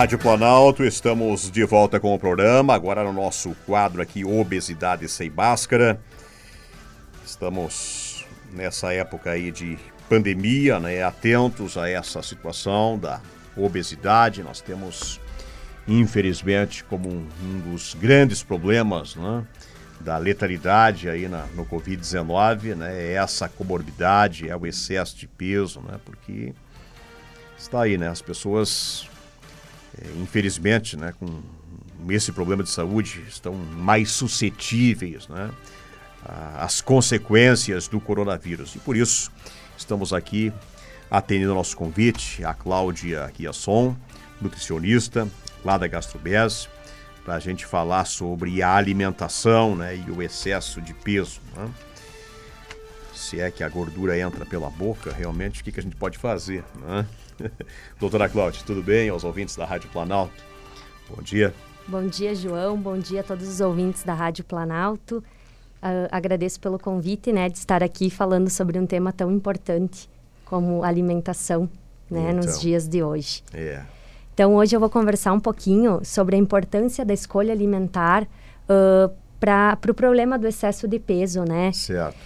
[0.00, 5.28] Rádio Planalto, estamos de volta com o programa, agora no nosso quadro aqui Obesidade Sem
[5.28, 6.00] Máscara.
[7.22, 13.20] Estamos nessa época aí de pandemia, né, atentos a essa situação da
[13.54, 14.42] obesidade.
[14.42, 15.20] Nós temos,
[15.86, 19.44] infelizmente, como um, dos grandes problemas, né,
[20.00, 25.82] da letalidade aí na, no Covid-19, né, é essa comorbidade, é o excesso de peso,
[25.82, 26.54] né, porque
[27.58, 29.09] está aí, né, as pessoas
[30.20, 31.42] infelizmente, né, com
[32.08, 35.50] esse problema de saúde, estão mais suscetíveis né,
[36.58, 38.74] às consequências do coronavírus.
[38.74, 39.30] E por isso
[39.76, 40.52] estamos aqui
[41.10, 43.96] atendendo ao nosso convite, a Cláudia Guiasson,
[44.40, 45.28] nutricionista
[45.64, 46.68] lá da Gastrobes,
[47.24, 51.40] para a gente falar sobre a alimentação né, e o excesso de peso.
[51.56, 51.68] Né?
[53.14, 56.16] Se é que a gordura entra pela boca, realmente, o que, que a gente pode
[56.16, 56.64] fazer?
[56.76, 57.06] Né?
[57.98, 59.08] Doutora Cláudia, tudo bem?
[59.08, 60.42] Aos ouvintes da Rádio Planalto.
[61.08, 61.54] Bom dia.
[61.86, 62.76] Bom dia, João.
[62.76, 65.18] Bom dia a todos os ouvintes da Rádio Planalto.
[65.82, 70.08] Uh, agradeço pelo convite, né, de estar aqui falando sobre um tema tão importante
[70.44, 71.68] como alimentação,
[72.10, 73.42] né, então, nos dias de hoje.
[73.52, 73.82] É.
[74.34, 79.72] Então, hoje eu vou conversar um pouquinho sobre a importância da escolha alimentar uh, para
[79.72, 81.72] o pro problema do excesso de peso, né?
[81.72, 82.16] Certo.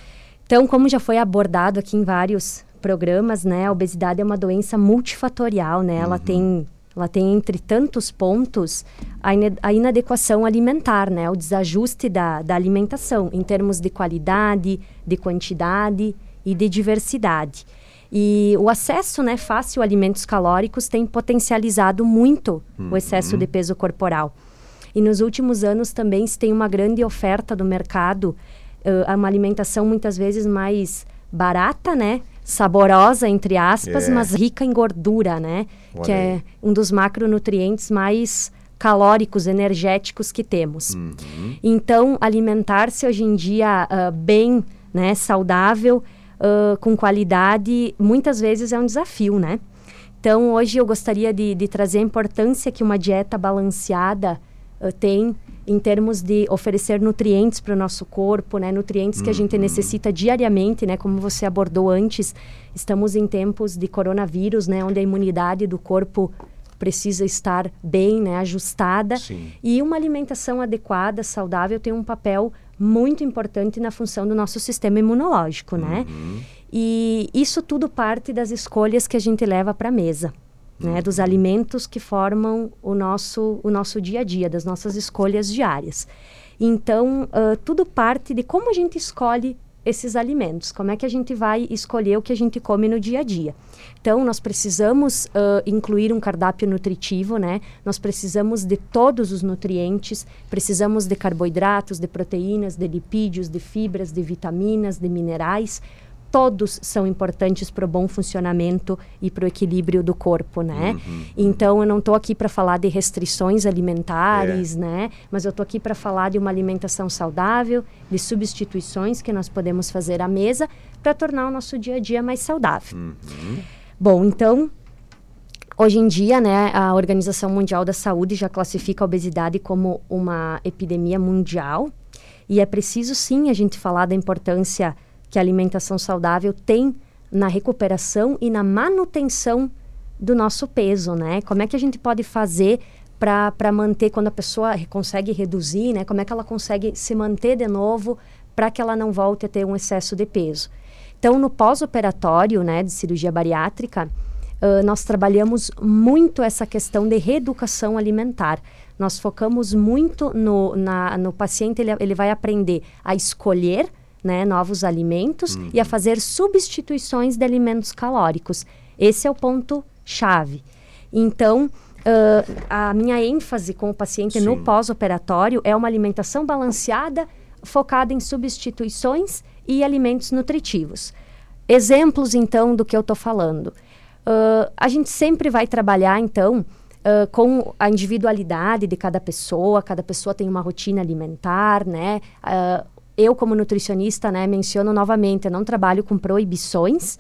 [0.44, 4.77] Então, como já foi abordado aqui em vários programas, né, a obesidade é uma doença
[4.77, 5.96] multifatorial, né?
[5.96, 6.22] Ela uhum.
[6.22, 8.84] tem ela tem entre tantos pontos
[9.22, 11.30] a, inadequação alimentar, né?
[11.30, 17.66] O desajuste da, da alimentação em termos de qualidade, de quantidade e de diversidade.
[18.12, 22.90] E o acesso né, fácil a alimentos calóricos tem potencializado muito uhum.
[22.92, 24.36] o excesso de peso corporal.
[24.95, 28.36] E nos últimos anos também se tem uma grande oferta do mercado,
[28.84, 32.20] uh, uma alimentação muitas vezes mais barata, né?
[32.44, 34.12] Saborosa, entre aspas, é.
[34.12, 35.66] mas rica em gordura, né?
[35.94, 36.36] Olha que é aí.
[36.36, 40.90] é um dos macronutrientes mais calóricos, energéticos que temos.
[40.90, 41.56] Uhum.
[41.62, 44.62] Então, alimentar-se hoje em dia uh, bem,
[44.92, 46.02] né, saudável,
[46.38, 49.58] uh, com qualidade, muitas vezes é um desafio, né?
[50.20, 54.38] Então, hoje eu gostaria de, de trazer a importância que uma dieta balanceada
[54.80, 55.34] uh, tem
[55.67, 58.70] em termos de oferecer nutrientes para o nosso corpo, né?
[58.70, 59.63] Nutrientes que a gente uhum.
[59.63, 60.97] necessita diariamente, né?
[60.97, 62.35] Como você abordou antes,
[62.75, 64.85] estamos em tempos de coronavírus, né?
[64.85, 66.33] Onde a imunidade do corpo
[66.79, 68.36] precisa estar bem, né?
[68.36, 69.17] Ajustada.
[69.17, 69.52] Sim.
[69.63, 74.98] E uma alimentação adequada, saudável, tem um papel muito importante na função do nosso sistema
[74.98, 76.05] imunológico, né?
[76.08, 76.41] Uhum.
[76.73, 80.33] E isso tudo parte das escolhas que a gente leva para a mesa
[80.84, 85.52] né, dos alimentos que formam o nosso, o nosso dia a dia, das nossas escolhas
[85.52, 86.06] diárias.
[86.61, 91.08] Então, uh, tudo parte de como a gente escolhe esses alimentos, como é que a
[91.08, 93.55] gente vai escolher o que a gente come no dia a dia.
[94.00, 97.61] Então, nós precisamos uh, incluir um cardápio nutritivo, né?
[97.84, 104.11] Nós precisamos de todos os nutrientes, precisamos de carboidratos, de proteínas, de lipídios, de fibras,
[104.11, 105.83] de vitaminas, de minerais,
[106.34, 110.96] todos são importantes para o bom funcionamento e para o equilíbrio do corpo, né?
[111.06, 111.24] Uhum.
[111.36, 114.80] Então eu não estou aqui para falar de restrições alimentares, é.
[114.80, 115.11] né?
[115.30, 119.92] Mas eu estou aqui para falar de uma alimentação saudável, de substituições que nós podemos
[119.92, 120.68] fazer à mesa
[121.00, 122.98] para tornar o nosso dia a dia mais saudável.
[122.98, 123.58] Uhum.
[124.01, 124.68] Bom, então
[125.77, 130.61] Hoje em dia, né, a Organização Mundial da Saúde já classifica a obesidade como uma
[130.62, 131.90] epidemia mundial
[132.49, 134.94] e é preciso sim a gente falar da importância
[135.31, 136.94] que a alimentação saudável tem
[137.31, 139.70] na recuperação e na manutenção
[140.19, 141.43] do nosso peso, né?
[141.43, 142.81] Como é que a gente pode fazer
[143.19, 146.05] para manter quando a pessoa consegue reduzir, né?
[146.05, 148.19] Como é que ela consegue se manter de novo
[148.55, 150.70] para que ela não volte a ter um excesso de peso?
[151.19, 154.10] Então, no pós-operatório, né, de cirurgia bariátrica,
[154.60, 158.60] uh, nós trabalhamos muito essa questão de reeducação alimentar.
[158.98, 163.88] Nós focamos muito no, na, no paciente, ele, ele vai aprender a escolher
[164.24, 165.70] né, novos alimentos uhum.
[165.72, 168.64] e a fazer substituições de alimentos calóricos.
[168.98, 170.64] Esse é o ponto chave.
[171.12, 174.46] Então, uh, a minha ênfase com o paciente Sim.
[174.46, 177.28] no pós-operatório é uma alimentação balanceada,
[177.62, 181.12] focada em substituições e alimentos nutritivos.
[181.68, 183.68] Exemplos, então, do que eu estou falando.
[183.68, 186.64] Uh, a gente sempre vai trabalhar, então,
[187.04, 189.82] uh, com a individualidade de cada pessoa.
[189.82, 192.20] Cada pessoa tem uma rotina alimentar, né?
[192.42, 197.19] Uh, eu, como nutricionista, né, menciono novamente, eu não trabalho com proibições.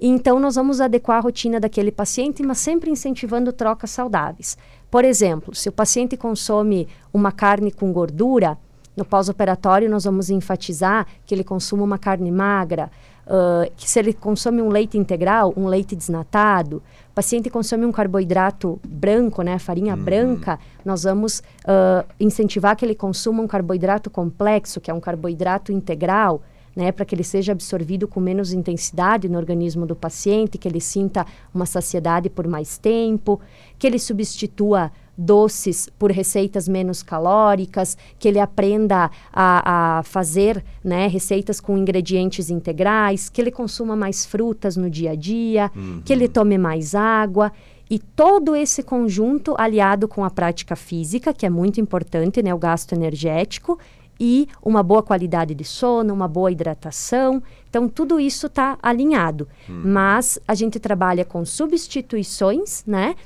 [0.00, 4.56] Então, nós vamos adequar a rotina daquele paciente, mas sempre incentivando trocas saudáveis.
[4.90, 8.58] Por exemplo, se o paciente consome uma carne com gordura,
[8.96, 12.90] no pós-operatório nós vamos enfatizar que ele consuma uma carne magra,
[13.26, 17.92] uh, que se ele consome um leite integral, um leite desnatado, o paciente consome um
[17.92, 20.02] carboidrato branco, né, farinha uhum.
[20.02, 25.72] branca, nós vamos uh, incentivar que ele consuma um carboidrato complexo, que é um carboidrato
[25.72, 26.42] integral,
[26.74, 30.80] né, para que ele seja absorvido com menos intensidade no organismo do paciente, que ele
[30.80, 31.24] sinta
[31.54, 33.40] uma saciedade por mais tempo,
[33.78, 41.06] que ele substitua doces por receitas menos calóricas, que ele aprenda a, a fazer né,
[41.06, 46.02] receitas com ingredientes integrais, que ele consuma mais frutas no dia a dia, uhum.
[46.04, 47.52] que ele tome mais água.
[47.88, 52.58] E todo esse conjunto, aliado com a prática física, que é muito importante, né, o
[52.58, 53.78] gasto energético,
[54.18, 57.42] e uma boa qualidade de sono, uma boa hidratação.
[57.68, 59.48] Então, tudo isso está alinhado.
[59.68, 59.82] Hum.
[59.84, 63.16] Mas a gente trabalha com substituições, né?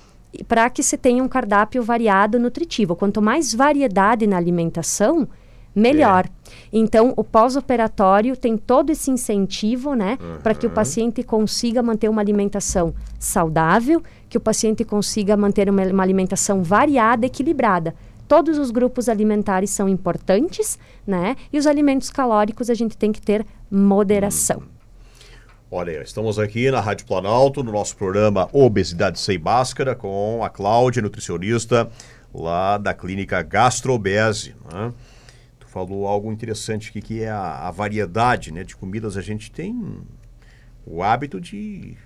[0.46, 2.94] Para que se tenha um cardápio variado nutritivo.
[2.94, 5.28] Quanto mais variedade na alimentação,
[5.75, 6.26] melhor.
[6.26, 6.52] É.
[6.72, 10.38] Então, o pós-operatório tem todo esse incentivo, né, uhum.
[10.42, 15.82] para que o paciente consiga manter uma alimentação saudável, que o paciente consiga manter uma,
[15.84, 17.94] uma alimentação variada, equilibrada
[18.28, 21.34] todos os grupos alimentares são importantes, né?
[21.50, 24.62] E os alimentos calóricos a gente tem que ter moderação.
[25.70, 31.03] Olha, estamos aqui na Rádio Planalto, no nosso programa Obesidade Sem Máscara, com a Cláudia,
[31.03, 31.91] nutricionista
[32.32, 34.56] lá da clínica Gastrobese.
[34.73, 34.94] Né?
[35.61, 39.15] Tu falou algo interessante aqui, que é a, a variedade né, de comidas.
[39.19, 40.00] A gente tem
[40.87, 41.99] o hábito de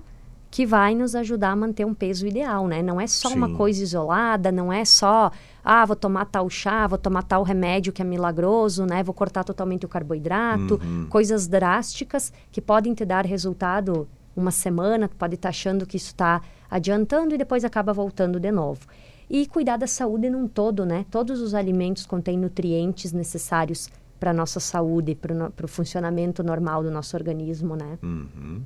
[0.51, 2.83] que vai nos ajudar a manter um peso ideal, né?
[2.83, 3.35] Não é só Sim.
[3.35, 5.31] uma coisa isolada, não é só,
[5.63, 9.01] ah, vou tomar tal chá, vou tomar tal remédio que é milagroso, né?
[9.01, 11.07] Vou cortar totalmente o carboidrato, uhum.
[11.09, 15.97] coisas drásticas que podem te dar resultado uma semana, tu pode estar tá achando que
[15.97, 18.81] isso está adiantando e depois acaba voltando de novo.
[19.29, 21.05] E cuidar da saúde num todo, né?
[21.09, 23.89] Todos os alimentos contêm nutrientes necessários
[24.19, 27.97] para nossa saúde, para o funcionamento normal do nosso organismo, né?
[28.01, 28.61] Uhum.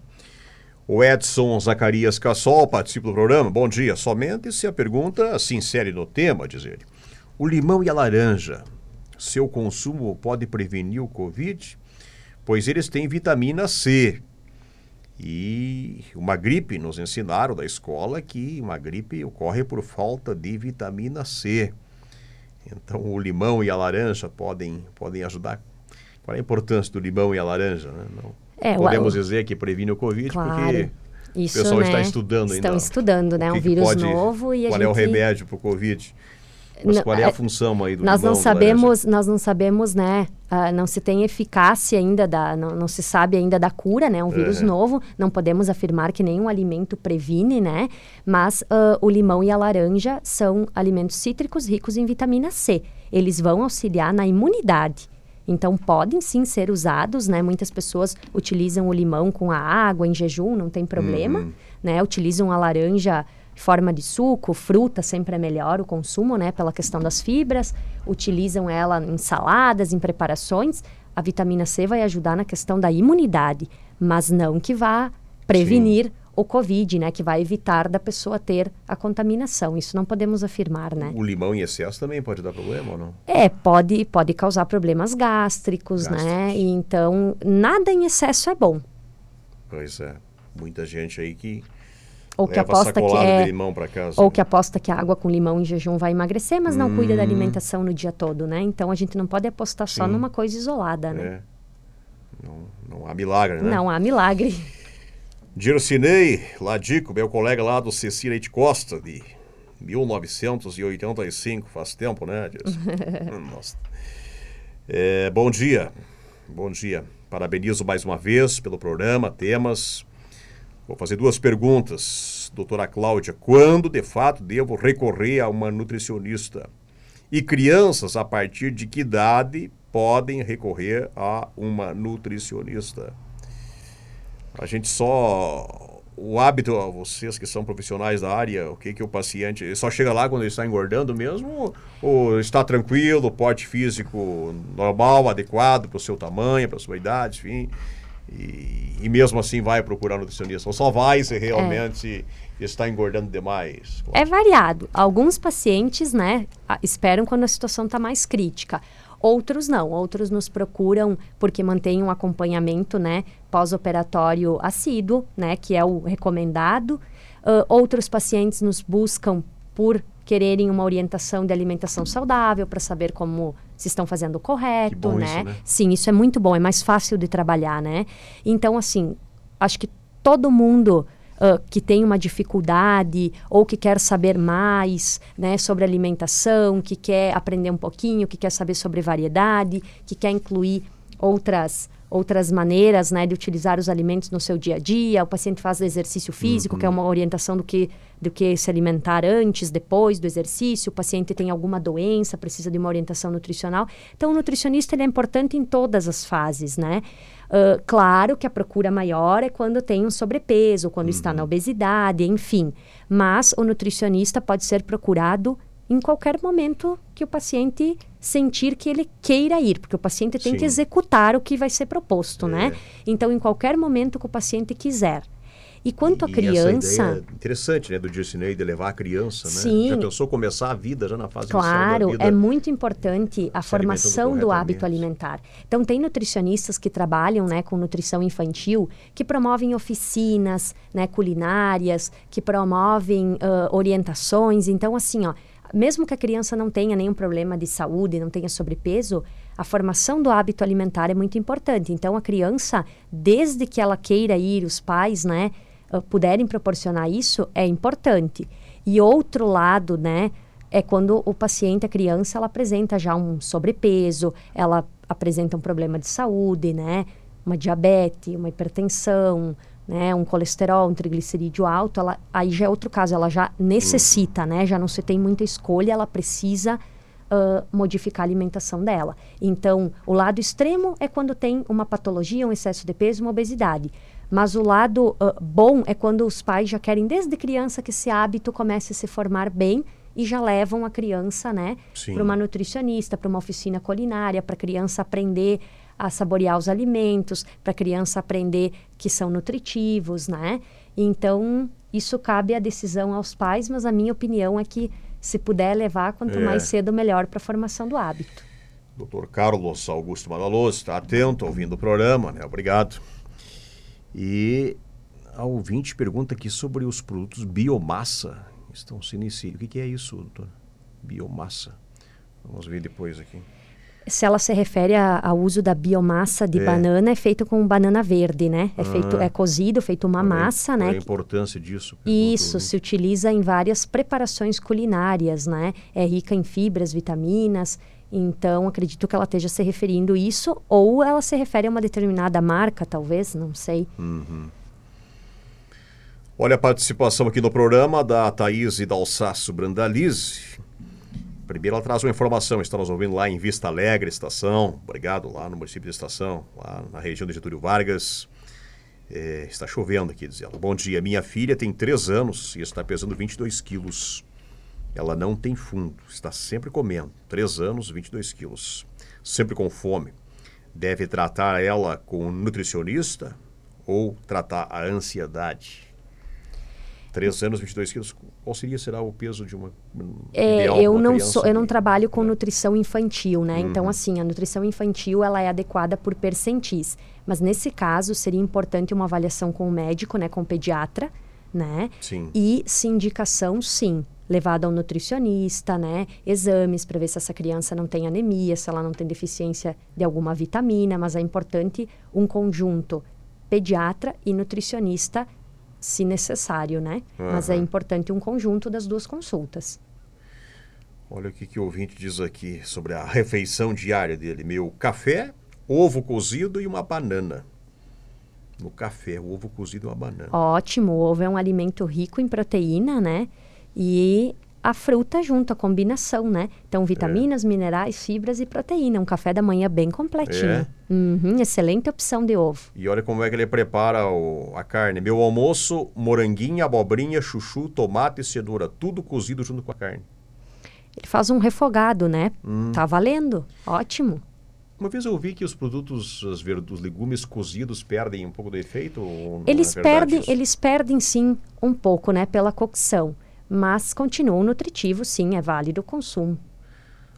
[0.87, 3.49] O Edson Zacarias Cassol participa do programa.
[3.49, 3.95] Bom dia.
[3.95, 6.81] Somente se a pergunta se insere no tema, diz ele.
[7.37, 8.63] O limão e a laranja,
[9.17, 11.77] seu consumo pode prevenir o Covid?
[12.43, 14.21] Pois eles têm vitamina C.
[15.19, 21.25] E uma gripe, nos ensinaram da escola que uma gripe ocorre por falta de vitamina
[21.25, 21.73] C.
[22.65, 25.61] Então o limão e a laranja podem, podem ajudar.
[26.23, 27.91] Qual é a importância do limão e a laranja?
[27.91, 28.05] Né?
[28.15, 29.17] Não, é, podemos o...
[29.17, 30.49] dizer que previne o Covid claro.
[30.51, 30.89] porque
[31.35, 31.87] isso, o pessoal né?
[31.87, 32.67] está estudando Estão ainda.
[32.67, 33.51] Estão estudando, né?
[33.51, 34.83] um vírus pode, novo e Qual gente...
[34.83, 36.15] é o remédio para o Covid?
[36.83, 40.27] Mas qual é a é, função aí do nós não sabemos nós não sabemos né
[40.51, 44.23] uh, não se tem eficácia ainda da não, não, se sabe ainda da cura né
[44.23, 47.89] um vírus novo não podemos afirmar que nenhum alimento previne né
[48.25, 52.81] mas uh, o limão e a laranja são alimentos cítricos ricos em vitamina C
[53.11, 55.09] eles vão auxiliar na imunidade
[55.49, 57.41] então podem sim ser usados, né?
[57.41, 61.51] Muitas pessoas utilizam o limão com a água em jejum, não tem problema, uhum.
[61.81, 62.03] né?
[62.03, 63.25] Utilizam a laranja
[63.59, 67.73] forma de suco, fruta sempre é melhor o consumo, né, pela questão das fibras.
[68.07, 70.83] Utilizam ela em saladas, em preparações.
[71.15, 73.67] A vitamina C vai ajudar na questão da imunidade,
[73.99, 75.11] mas não que vá
[75.45, 76.11] prevenir Sim.
[76.35, 79.77] o COVID, né, que vai evitar da pessoa ter a contaminação.
[79.77, 81.11] Isso não podemos afirmar, né?
[81.15, 83.13] O limão em excesso também pode dar problema ou não?
[83.27, 86.11] É, pode, pode causar problemas gástricos, né?
[86.11, 86.33] gástricos.
[86.33, 86.55] né?
[86.55, 88.79] E então, nada em excesso é bom.
[89.67, 90.15] Pois é.
[90.55, 91.63] Muita gente aí que
[92.39, 93.51] ou que aposta que é
[94.15, 96.79] ou que aposta que a água com limão em jejum vai emagrecer, mas hum.
[96.79, 97.25] não cuida da hum.
[97.25, 98.61] alimentação no dia todo, né?
[98.61, 99.95] Então a gente não pode apostar Sim.
[99.95, 101.23] só numa coisa isolada, né?
[101.23, 102.47] É.
[102.47, 103.69] Não, não há milagre, né?
[103.69, 104.55] Não há milagre.
[105.53, 109.21] Dircinei Ladico, meu colega lá do Cecília de Costa, de
[109.81, 112.49] 1985, faz tempo, né,
[113.51, 113.75] Nossa.
[114.87, 115.91] É, bom dia,
[116.47, 117.03] bom dia.
[117.29, 120.05] Parabenizo mais uma vez pelo programa, temas,
[120.89, 123.31] Vou fazer duas perguntas, doutora Cláudia.
[123.31, 126.67] Quando, de fato, devo recorrer a uma nutricionista?
[127.31, 133.13] E crianças, a partir de que idade podem recorrer a uma nutricionista?
[134.57, 136.01] A gente só.
[136.17, 139.75] O hábito, vocês que são profissionais da área, o que, que o paciente.
[139.75, 141.71] Só chega lá quando ele está engordando mesmo?
[142.01, 147.37] Ou está tranquilo, porte físico normal, adequado para o seu tamanho, para a sua idade,
[147.37, 147.69] enfim?
[148.31, 150.69] E, e, mesmo assim vai procurar nutricionista.
[150.69, 152.25] Ou só vai se realmente
[152.59, 152.63] é.
[152.63, 154.03] está engordando demais.
[154.13, 154.89] É variado.
[154.93, 156.47] Alguns pacientes, né,
[156.83, 158.81] esperam quando a situação está mais crítica.
[159.19, 165.83] Outros não, outros nos procuram porque mantêm um acompanhamento, né, pós-operatório assíduo, né, que é
[165.83, 167.01] o recomendado.
[167.41, 169.43] Uh, outros pacientes nos buscam
[169.75, 175.13] por quererem uma orientação de alimentação saudável para saber como se estão fazendo o correto,
[175.13, 175.25] né?
[175.25, 175.55] Isso, né?
[175.63, 178.05] Sim, isso é muito bom, é mais fácil de trabalhar, né?
[178.45, 179.15] Então, assim,
[179.57, 179.89] acho que
[180.21, 186.81] todo mundo uh, que tem uma dificuldade ou que quer saber mais, né, sobre alimentação,
[186.81, 190.83] que quer aprender um pouquinho, que quer saber sobre variedade, que quer incluir
[191.17, 195.23] outras outras maneiras né, de utilizar os alimentos no seu dia a dia.
[195.23, 196.79] O paciente faz exercício físico, uhum.
[196.79, 200.89] que é uma orientação do que, do que se alimentar antes, depois do exercício.
[200.89, 203.87] O paciente tem alguma doença, precisa de uma orientação nutricional.
[204.15, 207.03] Então, o nutricionista ele é importante em todas as fases, né?
[207.49, 211.11] Uh, claro que a procura maior é quando tem um sobrepeso, quando uhum.
[211.11, 212.73] está na obesidade, enfim.
[213.07, 215.57] Mas o nutricionista pode ser procurado
[215.89, 220.53] em qualquer momento que o paciente sentir que ele queira ir, porque o paciente tem
[220.53, 220.59] Sim.
[220.59, 222.67] que executar o que vai ser proposto, né?
[222.67, 222.69] é.
[222.69, 222.77] né?
[223.07, 225.23] Então, em qualquer momento que o paciente quiser.
[225.83, 226.77] E quanto à criança.
[226.77, 229.53] Essa é interessante, né, do Dircinei, de levar a criança, né?
[229.53, 229.89] Sim.
[229.89, 234.51] Já pensou começar a vida já na fase Claro, é muito importante a formação do
[234.51, 235.39] hábito alimentar.
[235.67, 242.41] Então, tem nutricionistas que trabalham né, com nutrição infantil, que promovem oficinas né, culinárias, que
[242.41, 244.67] promovem uh, orientações.
[244.67, 245.33] Então, assim, ó,
[245.73, 249.23] mesmo que a criança não tenha nenhum problema de saúde, não tenha sobrepeso,
[249.57, 251.91] a formação do hábito alimentar é muito importante.
[251.91, 255.51] Então, a criança, desde que ela queira ir, os pais, né,
[255.91, 258.47] uh, puderem proporcionar isso, é importante.
[258.85, 260.31] E outro lado, né,
[260.71, 265.99] é quando o paciente, a criança, ela apresenta já um sobrepeso, ela apresenta um problema
[265.99, 267.05] de saúde, né,
[267.45, 269.55] uma diabetes, uma hipertensão,
[269.89, 274.45] né, um colesterol, um triglicerídeo alto, ela, aí já é outro caso, ela já necessita,
[274.45, 279.17] né, já não se tem muita escolha, ela precisa uh, modificar a alimentação dela.
[279.41, 283.91] Então, o lado extremo é quando tem uma patologia, um excesso de peso, uma obesidade.
[284.29, 288.11] Mas o lado uh, bom é quando os pais já querem desde criança que esse
[288.11, 289.83] hábito comece a se formar bem
[290.15, 291.77] e já levam a criança, né,
[292.13, 295.59] para uma nutricionista, para uma oficina culinária, para a criança aprender
[295.99, 300.61] a saborear os alimentos, para a criança aprender que são nutritivos, né?
[300.95, 305.75] Então, isso cabe a decisão aos pais, mas a minha opinião é que se puder
[305.75, 306.41] levar, quanto é.
[306.41, 308.43] mais cedo, melhor para a formação do hábito.
[308.97, 312.41] Doutor Carlos Augusto Madaloso está atento, ouvindo o programa, né?
[312.43, 313.01] Obrigado.
[314.15, 314.75] E
[315.35, 318.45] A ouvinte pergunta aqui sobre os produtos biomassa.
[318.73, 319.55] Estão sendo inseridos.
[319.55, 320.49] O que, que é isso, doutor?
[321.01, 321.75] Biomassa.
[322.43, 323.41] Vamos ver depois aqui.
[324.09, 326.65] Se ela se refere ao uso da biomassa de É.
[326.65, 328.71] banana, é feito com banana verde, né?
[328.77, 329.23] É feito, Ah.
[329.23, 330.87] é cozido, feito uma é- massa, né?
[330.87, 331.95] é a importância disso?
[332.03, 335.73] Pergunta Isso, se utiliza em várias preparações culinárias, né?
[335.93, 337.77] É rica em fibras, vitaminas.
[338.11, 342.41] Então, acredito que ela esteja se referindo isso, ou ela se refere a uma determinada
[342.41, 343.85] marca, talvez, não sei.
[346.37, 350.57] Olha a participação aqui no programa da Thaís e da Alsácio Brandalize.
[351.49, 354.79] Primeiro ela traz uma informação, está nos ouvindo lá em Vista Alegre, estação.
[354.83, 358.29] Obrigado, lá no município de Estação, lá na região de Getúlio Vargas.
[359.09, 360.59] É, está chovendo aqui, diz ela.
[360.59, 364.23] Bom dia, minha filha tem 3 anos e está pesando 22 quilos.
[364.93, 367.11] Ela não tem fundo, está sempre comendo.
[367.27, 368.85] 3 anos, 22 quilos.
[369.23, 370.13] Sempre com fome.
[370.75, 373.35] Deve tratar ela com um nutricionista
[373.87, 375.88] ou tratar a ansiedade?
[377.11, 378.15] 3 anos, 22 quilos.
[378.43, 381.53] Qual seria, será o peso de uma um É, eu uma não criança sou, eu
[381.53, 383.59] não trabalho com nutrição infantil, né?
[383.59, 383.89] Então, Uhum.
[383.89, 386.97] assim, a nutrição infantil ela é adequada por percentis.
[387.25, 391.11] Mas nesse caso seria importante uma avaliação com o médico, né, com o pediatra,
[391.53, 391.89] né?
[391.99, 392.29] Sim.
[392.33, 396.05] E se indicação, sim, levada ao nutricionista, né?
[396.25, 400.03] Exames para ver se essa criança não tem anemia, se ela não tem deficiência de
[400.03, 403.03] alguma vitamina, mas é importante um conjunto
[403.49, 405.27] pediatra e nutricionista,
[405.79, 407.01] se necessário, né?
[407.17, 409.79] Mas é importante um conjunto das duas consultas.
[411.09, 414.43] Olha o que, que o ouvinte diz aqui sobre a refeição diária dele.
[414.43, 415.33] Meu café,
[415.67, 417.45] ovo cozido e uma banana.
[418.61, 420.29] No café, ovo cozido e uma banana.
[420.31, 423.27] Ótimo, o ovo é um alimento rico em proteína, né?
[423.75, 426.49] E a fruta junto, a combinação, né?
[426.67, 428.99] Então, vitaminas, minerais, fibras e proteína.
[428.99, 430.51] Um café da manhã bem completinho.
[430.51, 430.67] É?
[430.89, 432.69] Uhum, excelente opção de ovo.
[432.75, 434.99] E olha como é que ele prepara o- a carne.
[434.99, 438.67] Meu almoço, moranguinha, abobrinha, chuchu, tomate e cenoura.
[438.67, 440.01] Tudo cozido junto com a carne.
[440.97, 442.31] Ele faz um refogado, né?
[442.43, 442.71] Hum.
[442.73, 443.45] Tá valendo.
[443.65, 444.21] Ótimo.
[444.79, 448.49] Uma vez eu ouvi que os produtos, as verduras, os legumes cozidos perdem um pouco
[448.49, 449.01] do efeito.
[449.01, 453.13] não Eles é perdem, eles perdem sim um pouco, né, pela cocção,
[453.49, 456.37] mas continuam nutritivos, sim, é válido o consumo.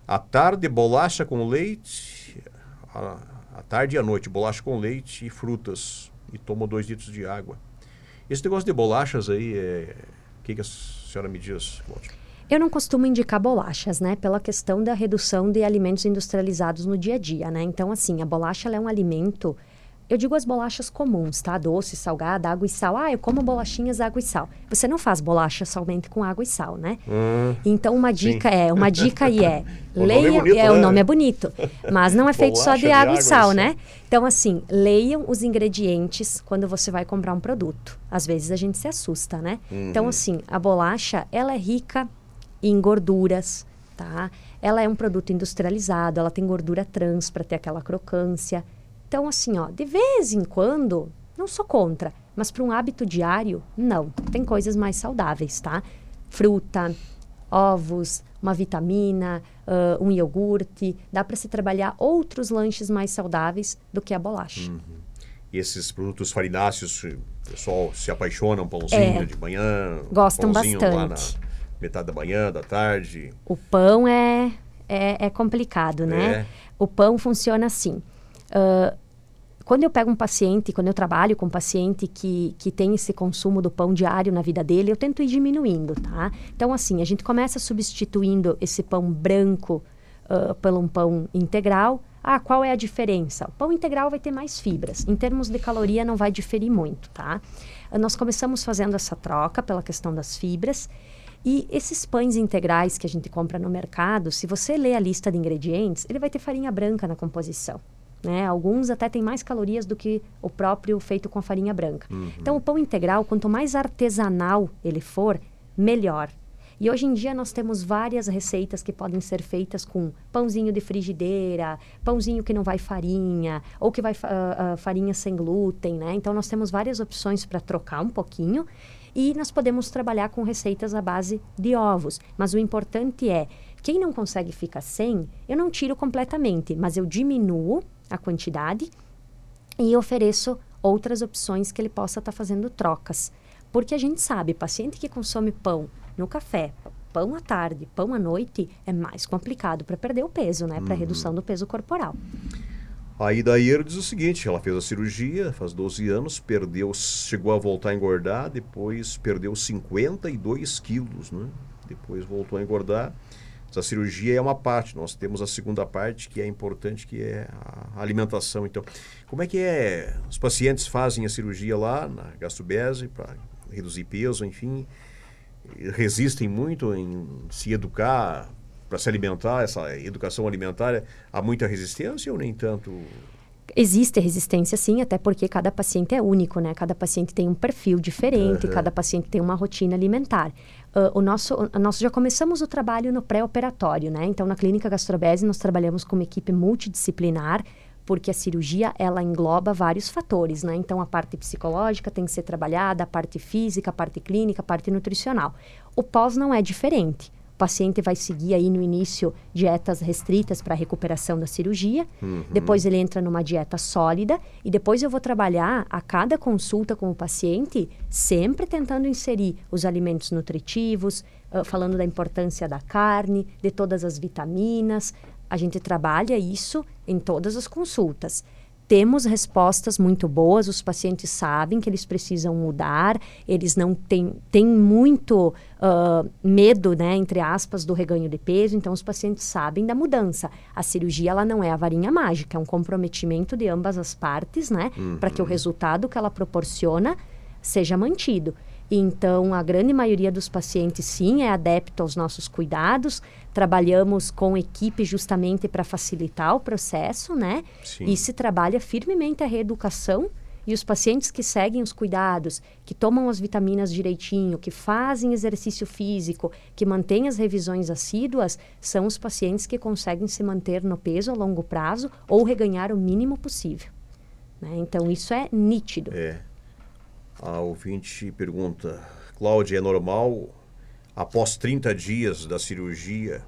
[0.07, 2.41] À tarde, bolacha com leite.
[2.93, 3.17] À,
[3.67, 6.11] tarde e à noite, bolacha com leite e frutas.
[6.31, 7.57] E tomo dois litros de água.
[8.29, 9.95] Esse negócio de bolachas aí, é...
[10.39, 11.81] o que, que a senhora me diz?
[12.49, 17.15] Eu não costumo indicar bolachas, né, pela questão da redução de alimentos industrializados no dia
[17.15, 17.61] a dia, né?
[17.61, 19.55] Então, assim, a bolacha é um alimento.
[20.11, 21.57] Eu digo as bolachas comuns, tá?
[21.57, 22.97] Doce, salgada, água e sal.
[22.97, 24.49] Ah, eu como bolachinhas, água e sal.
[24.69, 26.97] Você não faz bolacha somente com água e sal, né?
[27.63, 29.63] Então, uma dica é, uma dica aí é,
[29.95, 30.81] O nome é leia, bonito, é, o né?
[30.81, 31.53] nome é bonito,
[31.89, 33.77] mas não é feito só de de água, água e sal, né?
[34.05, 37.97] Então, assim, leiam os ingredientes quando você vai comprar um produto.
[38.11, 39.59] Às vezes a gente se assusta, né?
[39.71, 42.05] Então, assim, a bolacha, ela é rica
[42.61, 44.29] em gorduras, tá?
[44.61, 48.61] Ela é um produto industrializado, ela tem gordura trans para ter aquela crocância.
[49.11, 53.61] Então, assim, ó, de vez em quando, não sou contra, mas para um hábito diário,
[53.75, 54.09] não.
[54.31, 55.83] Tem coisas mais saudáveis, tá?
[56.29, 56.95] Fruta,
[57.51, 60.95] ovos, uma vitamina, ah, um iogurte.
[61.11, 64.71] Dá para se trabalhar outros lanches mais saudáveis do que a bolacha.
[65.51, 67.19] E esses produtos farináceos, o
[67.51, 69.25] pessoal se apaixona um pãozinho É.
[69.25, 69.99] de manhã.
[70.09, 71.37] Gostam pãozinho Lá na bastante.
[71.81, 73.31] metade da manhã, da tarde.
[73.45, 74.53] O pão é,
[74.87, 76.33] é, é complicado, né?
[76.33, 76.45] É.
[76.79, 78.01] O pão funciona assim.
[78.51, 78.95] Ah,
[79.63, 83.13] quando eu pego um paciente, quando eu trabalho com um paciente que, que tem esse
[83.13, 86.31] consumo do pão diário na vida dele, eu tento ir diminuindo, tá?
[86.53, 89.83] Então, assim, a gente começa substituindo esse pão branco
[90.29, 92.01] ah, por um pão integral.
[92.23, 93.45] Ah, qual é a diferença?
[93.47, 95.05] O pão integral vai ter mais fibras.
[95.07, 97.41] Em termos de caloria, não vai diferir muito, tá?
[97.91, 100.89] Ah, Nós começamos fazendo essa troca pela questão das fibras.
[101.43, 105.31] E esses pães integrais que a gente compra no mercado, se você ler a lista
[105.31, 107.81] de ingredientes, ele vai ter farinha branca na composição.
[108.23, 108.45] Né?
[108.45, 112.07] Alguns até têm mais calorias do que o próprio feito com a farinha branca.
[112.39, 115.39] Então, o pão integral, quanto mais artesanal ele for,
[115.75, 116.29] melhor.
[116.81, 120.81] E hoje em dia nós temos várias receitas que podem ser feitas com pãozinho de
[120.81, 126.15] frigideira, pãozinho que não vai farinha, ou que vai ah, ah, farinha sem glúten, né?
[126.15, 128.65] Então nós temos várias opções para trocar um pouquinho
[129.13, 132.19] e nós podemos trabalhar com receitas à base de ovos.
[132.35, 133.47] Mas o importante é,
[133.83, 138.89] quem não consegue ficar sem, eu não tiro completamente, mas eu diminuo a quantidade
[139.79, 143.31] e ofereço outras opções que ele possa estar fazendo trocas.
[143.71, 146.73] Porque a gente sabe, paciente que consome pão no café,
[147.13, 150.81] pão à tarde, pão à noite, é mais complicado para perder o peso, né?
[150.81, 152.15] Para redução do peso corporal.
[153.19, 157.53] Aí daí ele diz o seguinte, ela fez a cirurgia, faz 12 anos, perdeu, chegou
[157.53, 161.47] a voltar a engordar, depois perdeu 52 quilos, né?
[161.87, 163.13] Depois voltou a engordar.
[163.71, 167.47] Essa cirurgia é uma parte, nós temos a segunda parte que é importante, que é
[167.95, 168.65] a alimentação.
[168.65, 168.83] Então,
[169.27, 170.17] como é que é?
[170.29, 173.33] Os pacientes fazem a cirurgia lá na gastrobese para
[173.71, 174.85] reduzir peso, enfim,
[175.95, 178.49] resistem muito em se educar
[178.89, 182.91] para se alimentar, essa educação alimentar, há muita resistência ou nem tanto?
[183.75, 186.73] Existe resistência, sim, até porque cada paciente é único, né?
[186.73, 188.73] Cada paciente tem um perfil diferente, uhum.
[188.73, 190.49] cada paciente tem uma rotina alimentar.
[190.93, 194.25] Uh, o nosso, o, nós já começamos o trabalho no pré-operatório, né?
[194.25, 197.63] Então, na clínica Gastrobese, nós trabalhamos com uma equipe multidisciplinar,
[198.05, 200.75] porque a cirurgia, ela engloba vários fatores, né?
[200.75, 204.65] Então, a parte psicológica tem que ser trabalhada, a parte física, a parte clínica, a
[204.65, 205.55] parte nutricional.
[205.95, 211.39] O pós não é diferente paciente vai seguir aí no início dietas restritas para recuperação
[211.39, 212.43] da cirurgia, uhum.
[212.51, 217.11] depois ele entra numa dieta sólida e depois eu vou trabalhar a cada consulta com
[217.11, 223.69] o paciente, sempre tentando inserir os alimentos nutritivos, uh, falando da importância da carne, de
[223.69, 225.13] todas as vitaminas.
[225.47, 228.43] A gente trabalha isso em todas as consultas
[228.91, 234.65] temos respostas muito boas, os pacientes sabem que eles precisam mudar, eles não têm, têm
[234.65, 239.95] muito uh, medo, né, entre aspas, do reganho de peso, então os pacientes sabem da
[239.95, 240.51] mudança.
[240.75, 244.69] A cirurgia ela não é a varinha mágica, é um comprometimento de ambas as partes,
[244.69, 245.15] né, uhum.
[245.15, 247.15] para que o resultado que ela proporciona
[247.61, 248.53] seja mantido.
[248.93, 253.21] Então, a grande maioria dos pacientes, sim, é adepto aos nossos cuidados.
[253.53, 257.63] Trabalhamos com equipe justamente para facilitar o processo, né?
[257.83, 258.05] Sim.
[258.05, 260.29] E se trabalha firmemente a reeducação.
[260.65, 265.87] E os pacientes que seguem os cuidados, que tomam as vitaminas direitinho, que fazem exercício
[265.87, 271.31] físico, que mantêm as revisões assíduas, são os pacientes que conseguem se manter no peso
[271.31, 273.91] a longo prazo ou reganhar o mínimo possível.
[274.61, 274.77] Né?
[274.77, 276.11] Então, isso é nítido.
[276.13, 276.39] É.
[277.41, 279.01] A ouvinte pergunta:
[279.35, 280.49] Cláudia, é normal,
[281.15, 283.43] após 30 dias da cirurgia,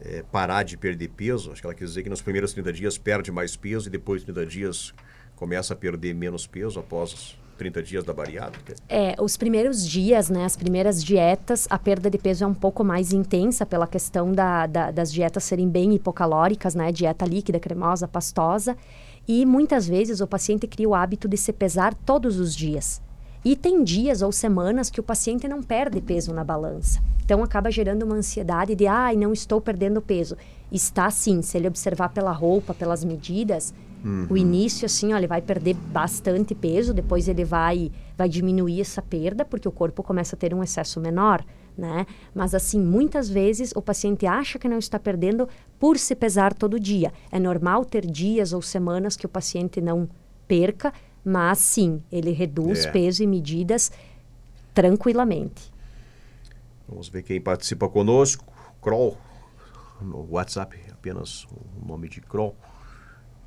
[0.00, 1.52] é, parar de perder peso?
[1.52, 4.20] Acho que ela quer dizer que nos primeiros 30 dias perde mais peso e depois
[4.20, 4.94] de 30 dias
[5.36, 8.74] começa a perder menos peso após 30 dias da bariátrica?
[8.88, 12.84] É, os primeiros dias, né, as primeiras dietas, a perda de peso é um pouco
[12.84, 18.06] mais intensa pela questão da, da, das dietas serem bem hipocalóricas, né, dieta líquida, cremosa,
[18.06, 18.76] pastosa.
[19.26, 23.02] E muitas vezes o paciente cria o hábito de se pesar todos os dias.
[23.44, 27.00] E tem dias ou semanas que o paciente não perde peso na balança.
[27.24, 30.36] Então acaba gerando uma ansiedade de, ai, ah, não estou perdendo peso.
[30.72, 33.72] Está sim, se ele observar pela roupa, pelas medidas,
[34.04, 34.26] uhum.
[34.30, 39.00] o início assim, ó, ele vai perder bastante peso, depois ele vai vai diminuir essa
[39.00, 41.44] perda porque o corpo começa a ter um excesso menor
[41.78, 42.06] né?
[42.34, 45.48] Mas assim, muitas vezes o paciente acha que não está perdendo
[45.78, 47.12] por se pesar todo dia.
[47.30, 50.08] É normal ter dias ou semanas que o paciente não
[50.48, 50.92] perca,
[51.28, 52.90] mas sim, ele reduz é.
[52.90, 53.92] peso e medidas
[54.72, 55.70] tranquilamente.
[56.88, 58.50] Vamos ver quem participa conosco.
[58.80, 59.18] Kroll,
[60.00, 62.56] no WhatsApp, apenas o nome de Kroll.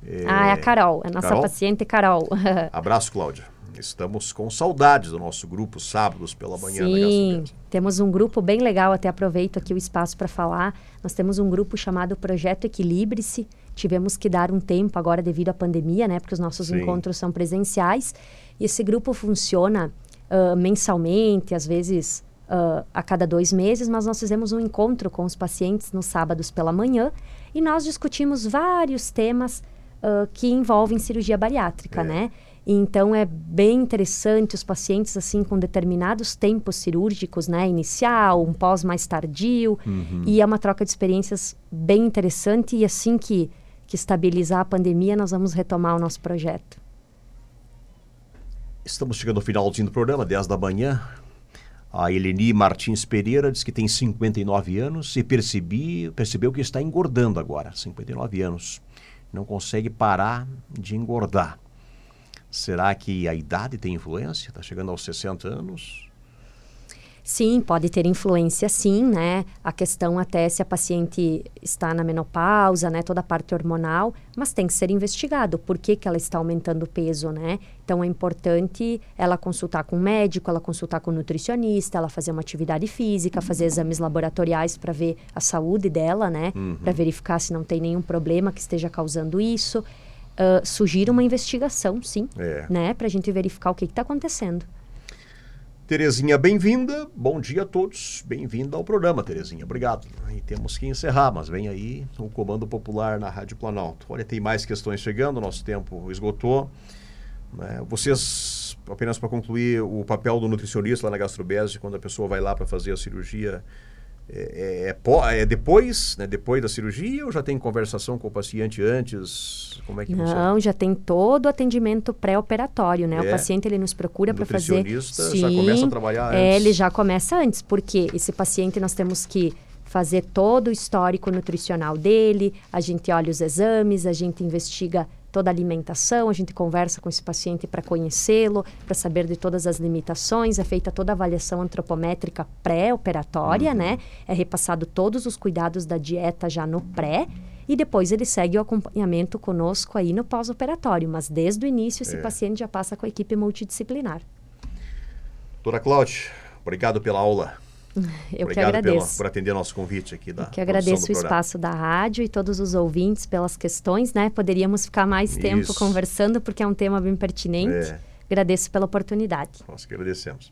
[0.06, 0.24] É...
[0.26, 1.42] Ah, é a Carol, é a nossa Carol?
[1.42, 2.28] paciente Carol.
[2.72, 3.44] Abraço, Cláudia.
[3.78, 6.84] Estamos com saudades do nosso grupo sábados pela manhã.
[6.86, 10.78] Sim, temos um grupo bem legal, até aproveito aqui o espaço para falar.
[11.02, 13.48] Nós temos um grupo chamado Projeto Equilibre-se.
[13.74, 16.20] Tivemos que dar um tempo agora devido à pandemia, né?
[16.20, 16.82] Porque os nossos Sim.
[16.82, 18.14] encontros são presenciais.
[18.60, 19.90] E esse grupo funciona
[20.30, 25.24] uh, mensalmente, às vezes uh, a cada dois meses, mas nós fizemos um encontro com
[25.24, 27.10] os pacientes nos sábados pela manhã
[27.54, 29.62] e nós discutimos vários temas
[30.02, 32.04] uh, que envolvem cirurgia bariátrica, é.
[32.04, 32.30] né?
[32.64, 38.84] Então é bem interessante os pacientes assim com determinados tempos cirúrgicos, né, inicial, um pós
[38.84, 40.22] mais tardio, uhum.
[40.24, 43.50] e é uma troca de experiências bem interessante e assim que
[43.92, 46.80] que estabilizar a pandemia, nós vamos retomar o nosso projeto.
[48.82, 51.02] Estamos chegando ao finalzinho do programa, 10 da manhã.
[51.92, 57.38] A Eleni Martins Pereira diz que tem 59 anos e percebi, percebeu que está engordando
[57.38, 58.80] agora, 59 anos.
[59.32, 61.58] Não consegue parar de engordar.
[62.50, 64.50] Será que a idade tem influência?
[64.50, 66.11] Está chegando aos 60 anos?
[67.32, 69.46] Sim, pode ter influência sim, né?
[69.64, 73.02] A questão até se a paciente está na menopausa, né?
[73.02, 76.82] Toda a parte hormonal, mas tem que ser investigado por que, que ela está aumentando
[76.82, 77.58] o peso, né?
[77.82, 82.32] Então é importante ela consultar com o médico, ela consultar com o nutricionista, ela fazer
[82.32, 86.52] uma atividade física, fazer exames laboratoriais para ver a saúde dela, né?
[86.54, 86.76] Uhum.
[86.84, 89.78] Para verificar se não tem nenhum problema que esteja causando isso.
[89.78, 92.66] Uh, sugira uma investigação, sim, é.
[92.68, 92.92] né?
[92.92, 94.66] Para a gente verificar o que está acontecendo.
[95.92, 97.06] Terezinha, bem-vinda.
[97.14, 98.24] Bom dia a todos.
[98.26, 99.62] Bem-vinda ao programa, Terezinha.
[99.62, 100.08] Obrigado.
[100.34, 104.06] E temos que encerrar, mas vem aí o Comando Popular na Rádio Planalto.
[104.08, 106.70] Olha, tem mais questões chegando, nosso tempo esgotou.
[107.52, 107.82] Né?
[107.86, 112.40] Vocês, apenas para concluir, o papel do nutricionista lá na gastrobese, quando a pessoa vai
[112.40, 113.62] lá para fazer a cirurgia,
[114.34, 118.82] é, é, é, depois, né, depois da cirurgia ou já tem conversação com o paciente
[118.82, 119.80] antes?
[119.86, 120.60] Como é que Não, funciona?
[120.60, 123.16] já tem todo o atendimento pré-operatório, né?
[123.16, 123.20] É.
[123.20, 124.76] O paciente ele nos procura para fazer.
[124.78, 126.60] nutricionista já começa a trabalhar é, antes.
[126.64, 129.52] ele já começa antes, porque esse paciente nós temos que
[129.84, 135.50] fazer todo o histórico nutricional dele, a gente olha os exames, a gente investiga toda
[135.50, 139.78] a alimentação, a gente conversa com esse paciente para conhecê-lo, para saber de todas as
[139.78, 143.76] limitações, é feita toda a avaliação antropométrica pré-operatória, Uhum.
[143.78, 143.98] né?
[144.28, 147.26] É repassado todos os cuidados da dieta já no pré
[147.66, 152.16] e depois ele segue o acompanhamento conosco aí no pós-operatório, mas desde o início esse
[152.16, 152.20] É.
[152.20, 154.20] paciente já passa com a equipe multidisciplinar.
[155.54, 156.30] Doutora Cláudia,
[156.62, 157.54] obrigado pela aula.
[158.32, 159.06] Eu que obrigado agradeço.
[159.06, 162.28] pela- por atender nosso convite aqui da Eu que agradeço o espaço da rádio e
[162.28, 164.30] todos os ouvintes pelas questões, né?
[164.30, 165.74] Poderíamos ficar mais tempo Isso.
[165.74, 167.90] conversando porque é um tema bem pertinente.
[167.90, 167.98] É.
[168.30, 169.60] Agradeço pela oportunidade.
[169.68, 170.50] Nós que agradecemos.